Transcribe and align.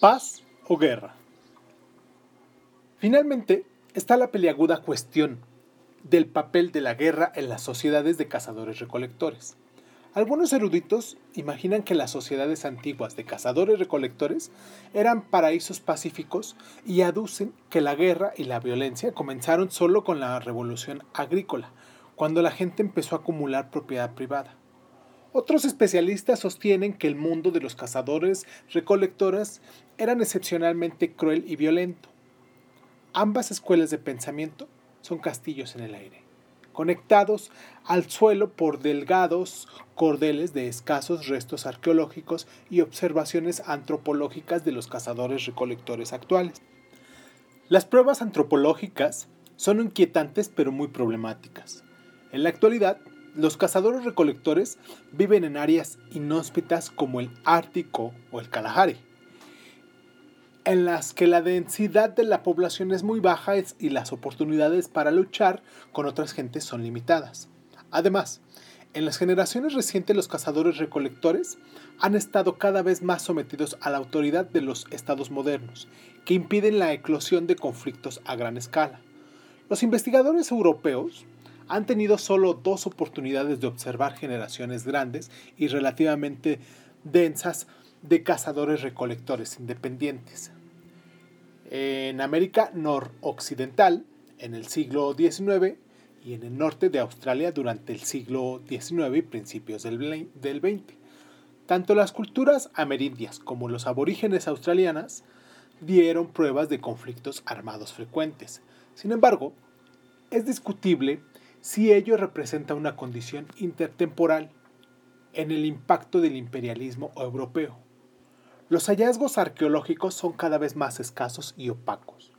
paz 0.00 0.44
o 0.68 0.78
guerra. 0.78 1.16
Finalmente, 2.98 3.66
está 3.94 4.16
la 4.16 4.30
peliaguda 4.30 4.82
cuestión 4.82 5.40
del 6.04 6.26
papel 6.26 6.70
de 6.70 6.80
la 6.80 6.94
guerra 6.94 7.32
en 7.34 7.48
las 7.48 7.62
sociedades 7.62 8.16
de 8.16 8.28
cazadores-recolectores. 8.28 9.56
Algunos 10.14 10.52
eruditos 10.52 11.16
imaginan 11.34 11.82
que 11.82 11.96
las 11.96 12.12
sociedades 12.12 12.64
antiguas 12.64 13.16
de 13.16 13.24
cazadores-recolectores 13.24 14.52
eran 14.94 15.22
paraísos 15.22 15.80
pacíficos 15.80 16.56
y 16.86 17.02
aducen 17.02 17.52
que 17.68 17.80
la 17.80 17.96
guerra 17.96 18.32
y 18.36 18.44
la 18.44 18.60
violencia 18.60 19.12
comenzaron 19.12 19.70
solo 19.72 20.04
con 20.04 20.20
la 20.20 20.38
revolución 20.38 21.02
agrícola, 21.12 21.72
cuando 22.14 22.40
la 22.40 22.52
gente 22.52 22.82
empezó 22.82 23.16
a 23.16 23.18
acumular 23.18 23.70
propiedad 23.70 24.14
privada. 24.14 24.57
Otros 25.38 25.64
especialistas 25.64 26.40
sostienen 26.40 26.94
que 26.94 27.06
el 27.06 27.14
mundo 27.14 27.52
de 27.52 27.60
los 27.60 27.76
cazadores 27.76 28.44
recolectores 28.72 29.60
eran 29.96 30.20
excepcionalmente 30.20 31.12
cruel 31.12 31.44
y 31.46 31.54
violento. 31.54 32.08
Ambas 33.12 33.52
escuelas 33.52 33.90
de 33.90 33.98
pensamiento 33.98 34.66
son 35.00 35.18
castillos 35.20 35.76
en 35.76 35.82
el 35.82 35.94
aire, 35.94 36.24
conectados 36.72 37.52
al 37.84 38.10
suelo 38.10 38.50
por 38.50 38.80
delgados 38.80 39.68
cordeles 39.94 40.54
de 40.54 40.66
escasos 40.66 41.28
restos 41.28 41.66
arqueológicos 41.66 42.48
y 42.68 42.80
observaciones 42.80 43.62
antropológicas 43.64 44.64
de 44.64 44.72
los 44.72 44.88
cazadores 44.88 45.46
recolectores 45.46 46.12
actuales. 46.12 46.62
Las 47.68 47.84
pruebas 47.84 48.22
antropológicas 48.22 49.28
son 49.54 49.78
inquietantes 49.78 50.48
pero 50.48 50.72
muy 50.72 50.88
problemáticas. 50.88 51.84
En 52.32 52.42
la 52.42 52.48
actualidad, 52.48 52.98
los 53.38 53.56
cazadores 53.56 54.04
recolectores 54.04 54.78
viven 55.12 55.44
en 55.44 55.56
áreas 55.56 56.00
inhóspitas 56.10 56.90
como 56.90 57.20
el 57.20 57.30
Ártico 57.44 58.12
o 58.32 58.40
el 58.40 58.50
Kalahari, 58.50 58.96
en 60.64 60.84
las 60.84 61.14
que 61.14 61.28
la 61.28 61.40
densidad 61.40 62.10
de 62.10 62.24
la 62.24 62.42
población 62.42 62.90
es 62.90 63.04
muy 63.04 63.20
baja 63.20 63.52
y 63.78 63.90
las 63.90 64.12
oportunidades 64.12 64.88
para 64.88 65.12
luchar 65.12 65.62
con 65.92 66.06
otras 66.06 66.32
gentes 66.32 66.64
son 66.64 66.82
limitadas. 66.82 67.48
Además, 67.92 68.40
en 68.92 69.04
las 69.04 69.18
generaciones 69.18 69.72
recientes 69.72 70.16
los 70.16 70.26
cazadores 70.26 70.78
recolectores 70.78 71.58
han 72.00 72.16
estado 72.16 72.58
cada 72.58 72.82
vez 72.82 73.02
más 73.02 73.22
sometidos 73.22 73.78
a 73.80 73.90
la 73.90 73.98
autoridad 73.98 74.46
de 74.46 74.62
los 74.62 74.84
estados 74.90 75.30
modernos, 75.30 75.86
que 76.24 76.34
impiden 76.34 76.80
la 76.80 76.92
eclosión 76.92 77.46
de 77.46 77.54
conflictos 77.54 78.20
a 78.24 78.34
gran 78.34 78.56
escala. 78.56 79.00
Los 79.70 79.84
investigadores 79.84 80.50
europeos 80.50 81.24
han 81.68 81.86
tenido 81.86 82.18
solo 82.18 82.54
dos 82.54 82.86
oportunidades 82.86 83.60
de 83.60 83.66
observar 83.66 84.14
generaciones 84.14 84.84
grandes 84.84 85.30
y 85.56 85.68
relativamente 85.68 86.60
densas 87.04 87.66
de 88.02 88.22
cazadores 88.22 88.82
recolectores 88.82 89.58
independientes. 89.58 90.52
En 91.70 92.20
América 92.20 92.70
noroccidental, 92.74 94.04
en 94.38 94.54
el 94.54 94.66
siglo 94.66 95.14
XIX, 95.14 95.76
y 96.24 96.34
en 96.34 96.42
el 96.42 96.58
norte 96.58 96.90
de 96.90 96.98
Australia 96.98 97.52
durante 97.52 97.92
el 97.92 98.00
siglo 98.00 98.60
XIX 98.68 99.16
y 99.16 99.22
principios 99.22 99.82
del 99.82 100.60
XX. 100.60 100.94
Tanto 101.66 101.94
las 101.94 102.12
culturas 102.12 102.70
amerindias 102.74 103.38
como 103.38 103.68
los 103.68 103.86
aborígenes 103.86 104.48
australianas 104.48 105.24
dieron 105.80 106.28
pruebas 106.28 106.68
de 106.68 106.80
conflictos 106.80 107.42
armados 107.46 107.92
frecuentes. 107.92 108.62
Sin 108.94 109.12
embargo, 109.12 109.52
es 110.30 110.44
discutible 110.44 111.20
si 111.68 111.92
ello 111.92 112.16
representa 112.16 112.74
una 112.74 112.96
condición 112.96 113.46
intertemporal 113.58 114.48
en 115.34 115.50
el 115.50 115.66
impacto 115.66 116.22
del 116.22 116.34
imperialismo 116.34 117.12
europeo. 117.14 117.76
Los 118.70 118.86
hallazgos 118.86 119.36
arqueológicos 119.36 120.14
son 120.14 120.32
cada 120.32 120.56
vez 120.56 120.76
más 120.76 120.98
escasos 120.98 121.52
y 121.58 121.68
opacos. 121.68 122.32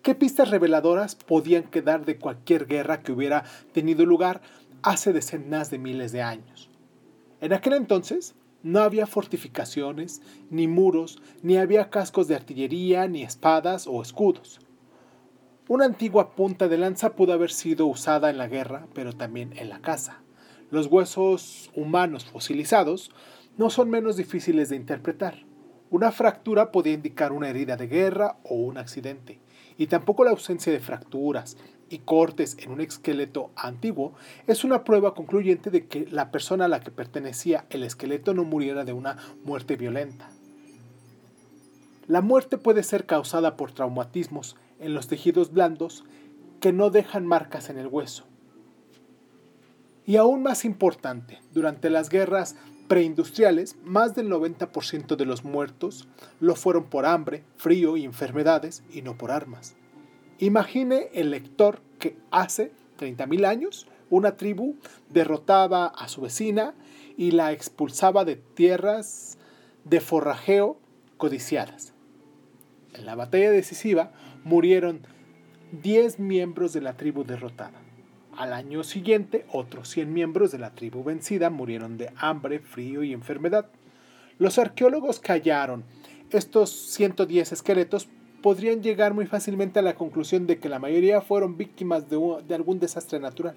¿Qué 0.00 0.14
pistas 0.14 0.48
reveladoras 0.48 1.14
podían 1.14 1.64
quedar 1.64 2.06
de 2.06 2.16
cualquier 2.16 2.66
guerra 2.66 3.02
que 3.02 3.12
hubiera 3.12 3.44
tenido 3.74 4.06
lugar 4.06 4.40
hace 4.80 5.12
decenas 5.12 5.70
de 5.70 5.76
miles 5.76 6.10
de 6.12 6.22
años? 6.22 6.70
En 7.42 7.52
aquel 7.52 7.74
entonces 7.74 8.34
no 8.62 8.80
había 8.80 9.06
fortificaciones, 9.06 10.22
ni 10.48 10.68
muros, 10.68 11.20
ni 11.42 11.58
había 11.58 11.90
cascos 11.90 12.28
de 12.28 12.36
artillería, 12.36 13.06
ni 13.08 13.24
espadas 13.24 13.86
o 13.86 14.00
escudos. 14.00 14.58
Una 15.70 15.84
antigua 15.84 16.32
punta 16.32 16.66
de 16.66 16.76
lanza 16.76 17.14
pudo 17.14 17.32
haber 17.32 17.52
sido 17.52 17.86
usada 17.86 18.28
en 18.28 18.38
la 18.38 18.48
guerra, 18.48 18.88
pero 18.92 19.12
también 19.12 19.56
en 19.56 19.68
la 19.68 19.78
caza. 19.78 20.20
Los 20.72 20.88
huesos 20.88 21.70
humanos 21.76 22.24
fosilizados 22.24 23.12
no 23.56 23.70
son 23.70 23.88
menos 23.88 24.16
difíciles 24.16 24.68
de 24.68 24.74
interpretar. 24.74 25.44
Una 25.88 26.10
fractura 26.10 26.72
podía 26.72 26.94
indicar 26.94 27.30
una 27.30 27.48
herida 27.48 27.76
de 27.76 27.86
guerra 27.86 28.38
o 28.42 28.56
un 28.56 28.78
accidente, 28.78 29.38
y 29.78 29.86
tampoco 29.86 30.24
la 30.24 30.32
ausencia 30.32 30.72
de 30.72 30.80
fracturas 30.80 31.56
y 31.88 31.98
cortes 31.98 32.56
en 32.58 32.72
un 32.72 32.80
esqueleto 32.80 33.52
antiguo 33.54 34.14
es 34.48 34.64
una 34.64 34.82
prueba 34.82 35.14
concluyente 35.14 35.70
de 35.70 35.86
que 35.86 36.04
la 36.10 36.32
persona 36.32 36.64
a 36.64 36.68
la 36.68 36.80
que 36.80 36.90
pertenecía 36.90 37.66
el 37.70 37.84
esqueleto 37.84 38.34
no 38.34 38.42
muriera 38.42 38.84
de 38.84 38.92
una 38.92 39.18
muerte 39.44 39.76
violenta. 39.76 40.30
La 42.08 42.22
muerte 42.22 42.58
puede 42.58 42.82
ser 42.82 43.06
causada 43.06 43.56
por 43.56 43.70
traumatismos 43.70 44.56
en 44.80 44.94
los 44.94 45.08
tejidos 45.08 45.52
blandos 45.52 46.04
que 46.60 46.72
no 46.72 46.90
dejan 46.90 47.26
marcas 47.26 47.70
en 47.70 47.78
el 47.78 47.86
hueso. 47.86 48.24
Y 50.06 50.16
aún 50.16 50.42
más 50.42 50.64
importante, 50.64 51.40
durante 51.52 51.90
las 51.90 52.08
guerras 52.08 52.56
preindustriales, 52.88 53.76
más 53.84 54.16
del 54.16 54.28
90% 54.28 55.14
de 55.14 55.24
los 55.24 55.44
muertos 55.44 56.08
lo 56.40 56.56
fueron 56.56 56.84
por 56.84 57.06
hambre, 57.06 57.44
frío 57.56 57.96
y 57.96 58.04
enfermedades 58.04 58.82
y 58.92 59.02
no 59.02 59.16
por 59.16 59.30
armas. 59.30 59.76
Imagine 60.38 61.10
el 61.14 61.30
lector 61.30 61.80
que 61.98 62.18
hace 62.32 62.72
30.000 62.98 63.46
años 63.46 63.86
una 64.10 64.36
tribu 64.36 64.74
derrotaba 65.08 65.86
a 65.86 66.08
su 66.08 66.22
vecina 66.22 66.74
y 67.16 67.30
la 67.30 67.52
expulsaba 67.52 68.24
de 68.24 68.36
tierras 68.36 69.38
de 69.84 70.00
forrajeo 70.00 70.78
codiciadas. 71.16 71.92
En 72.94 73.06
la 73.06 73.14
batalla 73.14 73.52
decisiva, 73.52 74.12
murieron 74.44 75.00
10 75.82 76.18
miembros 76.18 76.72
de 76.72 76.80
la 76.80 76.96
tribu 76.96 77.24
derrotada. 77.24 77.80
Al 78.36 78.52
año 78.52 78.84
siguiente, 78.84 79.44
otros 79.52 79.88
100 79.90 80.12
miembros 80.12 80.52
de 80.52 80.58
la 80.58 80.74
tribu 80.74 81.04
vencida 81.04 81.50
murieron 81.50 81.98
de 81.98 82.10
hambre, 82.16 82.60
frío 82.60 83.02
y 83.02 83.12
enfermedad. 83.12 83.66
Los 84.38 84.58
arqueólogos 84.58 85.20
que 85.20 85.32
hallaron 85.32 85.84
estos 86.30 86.70
110 86.70 87.52
esqueletos 87.52 88.08
podrían 88.42 88.82
llegar 88.82 89.14
muy 89.14 89.26
fácilmente 89.26 89.78
a 89.78 89.82
la 89.82 89.94
conclusión 89.94 90.46
de 90.46 90.58
que 90.58 90.68
la 90.68 90.78
mayoría 90.78 91.20
fueron 91.20 91.56
víctimas 91.56 92.08
de, 92.08 92.18
de 92.46 92.54
algún 92.54 92.78
desastre 92.80 93.20
natural. 93.20 93.56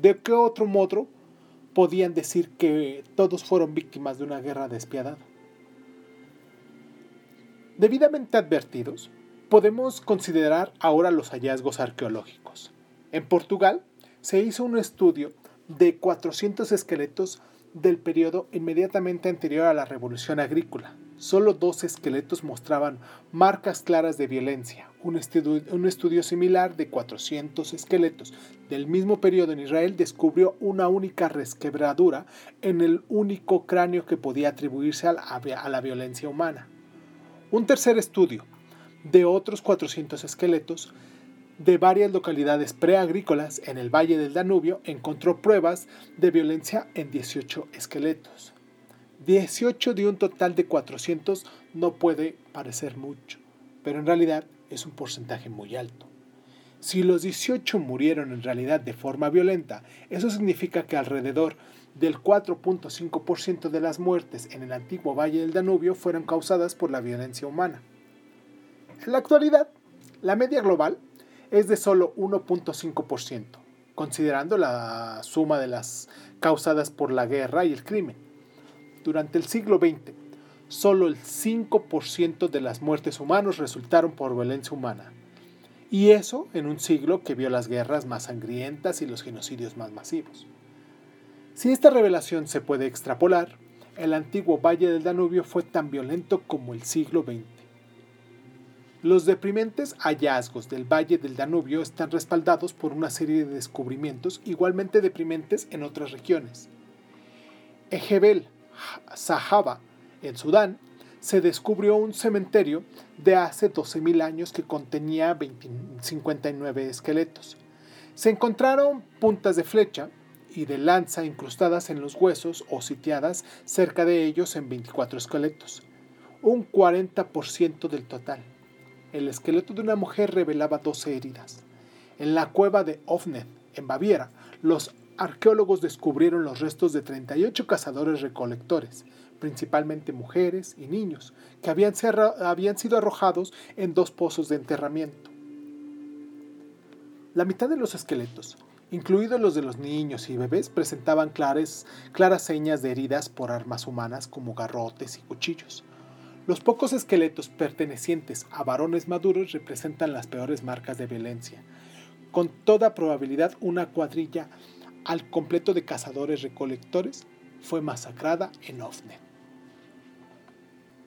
¿De 0.00 0.16
qué 0.18 0.32
otro 0.32 0.66
modo 0.66 1.06
podían 1.74 2.14
decir 2.14 2.50
que 2.50 3.04
todos 3.14 3.44
fueron 3.44 3.74
víctimas 3.74 4.18
de 4.18 4.24
una 4.24 4.40
guerra 4.40 4.68
despiadada? 4.68 5.18
Debidamente 7.76 8.38
advertidos, 8.38 9.10
Podemos 9.52 10.00
considerar 10.00 10.72
ahora 10.80 11.10
los 11.10 11.28
hallazgos 11.28 11.78
arqueológicos. 11.78 12.72
En 13.12 13.26
Portugal 13.26 13.82
se 14.22 14.40
hizo 14.40 14.64
un 14.64 14.78
estudio 14.78 15.30
de 15.68 15.98
400 15.98 16.72
esqueletos 16.72 17.42
del 17.74 17.98
periodo 17.98 18.46
inmediatamente 18.52 19.28
anterior 19.28 19.66
a 19.66 19.74
la 19.74 19.84
revolución 19.84 20.40
agrícola. 20.40 20.96
Solo 21.18 21.52
dos 21.52 21.84
esqueletos 21.84 22.44
mostraban 22.44 22.98
marcas 23.30 23.82
claras 23.82 24.16
de 24.16 24.26
violencia. 24.26 24.88
Un 25.02 25.16
estudio, 25.18 26.22
similar 26.22 26.74
de 26.74 26.88
400 26.88 27.74
esqueletos 27.74 28.32
del 28.70 28.86
mismo 28.86 29.20
periodo 29.20 29.52
en 29.52 29.60
Israel 29.60 29.98
descubrió 29.98 30.56
una 30.60 30.88
única 30.88 31.28
resquebradura 31.28 32.24
en 32.62 32.80
el 32.80 33.04
único 33.10 33.66
cráneo 33.66 34.06
que 34.06 34.16
podía 34.16 34.48
atribuirse 34.48 35.08
a 35.08 35.68
la 35.68 35.80
violencia 35.82 36.30
humana. 36.30 36.68
Un 37.50 37.66
tercer 37.66 37.98
estudio 37.98 38.46
de 39.04 39.24
otros 39.24 39.62
400 39.62 40.24
esqueletos 40.24 40.92
de 41.58 41.78
varias 41.78 42.12
localidades 42.12 42.72
preagrícolas 42.72 43.60
en 43.66 43.78
el 43.78 43.90
Valle 43.90 44.18
del 44.18 44.32
Danubio 44.32 44.80
encontró 44.84 45.40
pruebas 45.42 45.86
de 46.16 46.30
violencia 46.30 46.88
en 46.94 47.10
18 47.10 47.68
esqueletos. 47.72 48.52
18 49.26 49.94
de 49.94 50.08
un 50.08 50.16
total 50.16 50.54
de 50.54 50.66
400 50.66 51.46
no 51.74 51.94
puede 51.94 52.36
parecer 52.52 52.96
mucho, 52.96 53.38
pero 53.84 54.00
en 54.00 54.06
realidad 54.06 54.44
es 54.70 54.86
un 54.86 54.92
porcentaje 54.92 55.48
muy 55.50 55.76
alto. 55.76 56.06
Si 56.80 57.04
los 57.04 57.22
18 57.22 57.78
murieron 57.78 58.32
en 58.32 58.42
realidad 58.42 58.80
de 58.80 58.92
forma 58.92 59.30
violenta, 59.30 59.84
eso 60.10 60.30
significa 60.30 60.84
que 60.84 60.96
alrededor 60.96 61.56
del 61.94 62.16
4.5% 62.16 63.68
de 63.68 63.80
las 63.80 64.00
muertes 64.00 64.48
en 64.50 64.62
el 64.62 64.72
antiguo 64.72 65.14
Valle 65.14 65.40
del 65.40 65.52
Danubio 65.52 65.94
fueron 65.94 66.24
causadas 66.24 66.74
por 66.74 66.90
la 66.90 67.00
violencia 67.00 67.46
humana. 67.46 67.82
En 69.04 69.10
la 69.10 69.18
actualidad, 69.18 69.68
la 70.20 70.36
media 70.36 70.62
global 70.62 70.96
es 71.50 71.66
de 71.66 71.76
solo 71.76 72.14
1.5%, 72.14 73.46
considerando 73.96 74.56
la 74.56 75.24
suma 75.24 75.58
de 75.58 75.66
las 75.66 76.08
causadas 76.38 76.92
por 76.92 77.10
la 77.10 77.26
guerra 77.26 77.64
y 77.64 77.72
el 77.72 77.82
crimen. 77.82 78.16
Durante 79.02 79.38
el 79.38 79.44
siglo 79.44 79.78
XX, 79.78 80.12
solo 80.68 81.08
el 81.08 81.16
5% 81.16 82.48
de 82.48 82.60
las 82.60 82.80
muertes 82.80 83.18
humanas 83.18 83.58
resultaron 83.58 84.12
por 84.12 84.36
violencia 84.36 84.76
humana. 84.76 85.12
Y 85.90 86.10
eso 86.10 86.46
en 86.54 86.66
un 86.66 86.78
siglo 86.78 87.24
que 87.24 87.34
vio 87.34 87.50
las 87.50 87.66
guerras 87.66 88.06
más 88.06 88.24
sangrientas 88.24 89.02
y 89.02 89.06
los 89.06 89.24
genocidios 89.24 89.76
más 89.76 89.90
masivos. 89.90 90.46
Si 91.54 91.72
esta 91.72 91.90
revelación 91.90 92.46
se 92.46 92.60
puede 92.60 92.86
extrapolar, 92.86 93.58
el 93.96 94.14
antiguo 94.14 94.58
Valle 94.58 94.88
del 94.88 95.02
Danubio 95.02 95.42
fue 95.42 95.64
tan 95.64 95.90
violento 95.90 96.42
como 96.46 96.72
el 96.72 96.82
siglo 96.84 97.24
XX. 97.24 97.51
Los 99.02 99.26
deprimentes 99.26 99.96
hallazgos 99.98 100.68
del 100.68 100.84
Valle 100.84 101.18
del 101.18 101.34
Danubio 101.34 101.82
están 101.82 102.12
respaldados 102.12 102.72
por 102.72 102.92
una 102.92 103.10
serie 103.10 103.44
de 103.44 103.54
descubrimientos 103.54 104.40
igualmente 104.44 105.00
deprimentes 105.00 105.66
en 105.72 105.82
otras 105.82 106.12
regiones. 106.12 106.68
En 107.90 107.98
Jebel 107.98 108.46
Sahaba, 109.16 109.80
en 110.22 110.36
Sudán, 110.36 110.78
se 111.18 111.40
descubrió 111.40 111.96
un 111.96 112.14
cementerio 112.14 112.84
de 113.18 113.34
hace 113.34 113.72
12.000 113.72 114.22
años 114.22 114.52
que 114.52 114.62
contenía 114.62 115.36
59 116.00 116.88
esqueletos. 116.88 117.56
Se 118.14 118.30
encontraron 118.30 119.02
puntas 119.18 119.56
de 119.56 119.64
flecha 119.64 120.10
y 120.54 120.66
de 120.66 120.78
lanza 120.78 121.24
incrustadas 121.24 121.90
en 121.90 122.00
los 122.00 122.14
huesos 122.14 122.64
o 122.70 122.80
sitiadas 122.80 123.44
cerca 123.64 124.04
de 124.04 124.26
ellos 124.26 124.54
en 124.54 124.68
24 124.68 125.18
esqueletos, 125.18 125.82
un 126.40 126.70
40% 126.70 127.88
del 127.88 128.06
total. 128.06 128.44
El 129.12 129.28
esqueleto 129.28 129.74
de 129.74 129.82
una 129.82 129.94
mujer 129.94 130.34
revelaba 130.34 130.78
12 130.78 131.14
heridas. 131.14 131.60
En 132.18 132.34
la 132.34 132.50
cueva 132.50 132.82
de 132.82 133.00
Ofnet, 133.04 133.46
en 133.74 133.86
Baviera, 133.86 134.30
los 134.62 134.94
arqueólogos 135.18 135.82
descubrieron 135.82 136.44
los 136.44 136.60
restos 136.60 136.94
de 136.94 137.02
38 137.02 137.66
cazadores 137.66 138.22
recolectores, 138.22 139.04
principalmente 139.38 140.12
mujeres 140.12 140.74
y 140.78 140.86
niños, 140.86 141.34
que 141.60 141.68
habían, 141.68 141.94
sido 141.94 142.96
arrojados 142.96 143.52
en 143.76 143.92
dos 143.92 144.10
pozos 144.10 144.48
de 144.48 144.56
enterramiento. 144.56 145.30
La 147.34 147.44
mitad 147.44 147.68
de 147.68 147.76
los 147.76 147.94
esqueletos, 147.94 148.56
incluidos 148.90 149.40
los 149.40 149.54
de 149.54 149.62
los 149.62 149.76
niños 149.76 150.30
y 150.30 150.38
bebés, 150.38 150.70
presentaban 150.70 151.28
claras 151.30 151.84
señas 152.38 152.80
de 152.80 152.92
heridas 152.92 153.28
por 153.28 153.50
armas 153.50 153.86
humanas 153.86 154.26
como 154.26 154.54
garrotes 154.54 155.18
y 155.18 155.20
cuchillos. 155.20 155.84
Los 156.44 156.60
pocos 156.60 156.92
esqueletos 156.92 157.48
pertenecientes 157.48 158.46
a 158.50 158.64
varones 158.64 159.06
maduros 159.06 159.52
representan 159.52 160.12
las 160.12 160.26
peores 160.26 160.64
marcas 160.64 160.98
de 160.98 161.06
violencia. 161.06 161.62
Con 162.32 162.48
toda 162.48 162.94
probabilidad, 162.94 163.56
una 163.60 163.90
cuadrilla 163.90 164.48
al 165.04 165.30
completo 165.30 165.72
de 165.72 165.84
cazadores 165.84 166.42
recolectores 166.42 167.26
fue 167.60 167.80
masacrada 167.80 168.50
en 168.66 168.82
Ofnet. 168.82 169.20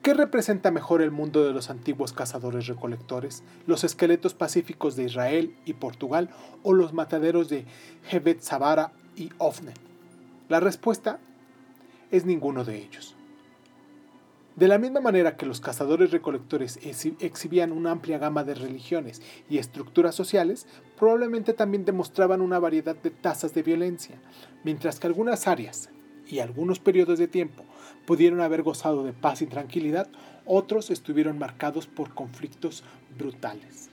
¿Qué 0.00 0.14
representa 0.14 0.70
mejor 0.70 1.02
el 1.02 1.10
mundo 1.10 1.44
de 1.44 1.52
los 1.52 1.68
antiguos 1.68 2.14
cazadores 2.14 2.66
recolectores, 2.66 3.42
los 3.66 3.84
esqueletos 3.84 4.32
pacíficos 4.34 4.96
de 4.96 5.04
Israel 5.04 5.56
y 5.66 5.74
Portugal 5.74 6.30
o 6.62 6.72
los 6.72 6.94
mataderos 6.94 7.48
de 7.50 7.66
Hebet 8.10 8.40
Sabara 8.40 8.92
y 9.16 9.30
Ofne? 9.36 9.74
La 10.48 10.60
respuesta 10.60 11.18
es 12.10 12.24
ninguno 12.24 12.64
de 12.64 12.78
ellos. 12.78 13.15
De 14.56 14.68
la 14.68 14.78
misma 14.78 15.00
manera 15.00 15.36
que 15.36 15.44
los 15.44 15.60
cazadores 15.60 16.12
recolectores 16.12 16.78
exhibían 17.20 17.72
una 17.72 17.90
amplia 17.90 18.16
gama 18.16 18.42
de 18.42 18.54
religiones 18.54 19.20
y 19.50 19.58
estructuras 19.58 20.14
sociales, 20.14 20.66
probablemente 20.98 21.52
también 21.52 21.84
demostraban 21.84 22.40
una 22.40 22.58
variedad 22.58 22.96
de 22.96 23.10
tasas 23.10 23.52
de 23.52 23.62
violencia, 23.62 24.16
mientras 24.64 24.98
que 24.98 25.08
algunas 25.08 25.46
áreas 25.46 25.90
y 26.26 26.38
algunos 26.38 26.78
periodos 26.78 27.18
de 27.18 27.28
tiempo 27.28 27.64
pudieron 28.06 28.40
haber 28.40 28.62
gozado 28.62 29.04
de 29.04 29.12
paz 29.12 29.42
y 29.42 29.46
tranquilidad, 29.46 30.08
otros 30.46 30.90
estuvieron 30.90 31.38
marcados 31.38 31.86
por 31.86 32.14
conflictos 32.14 32.82
brutales. 33.18 33.90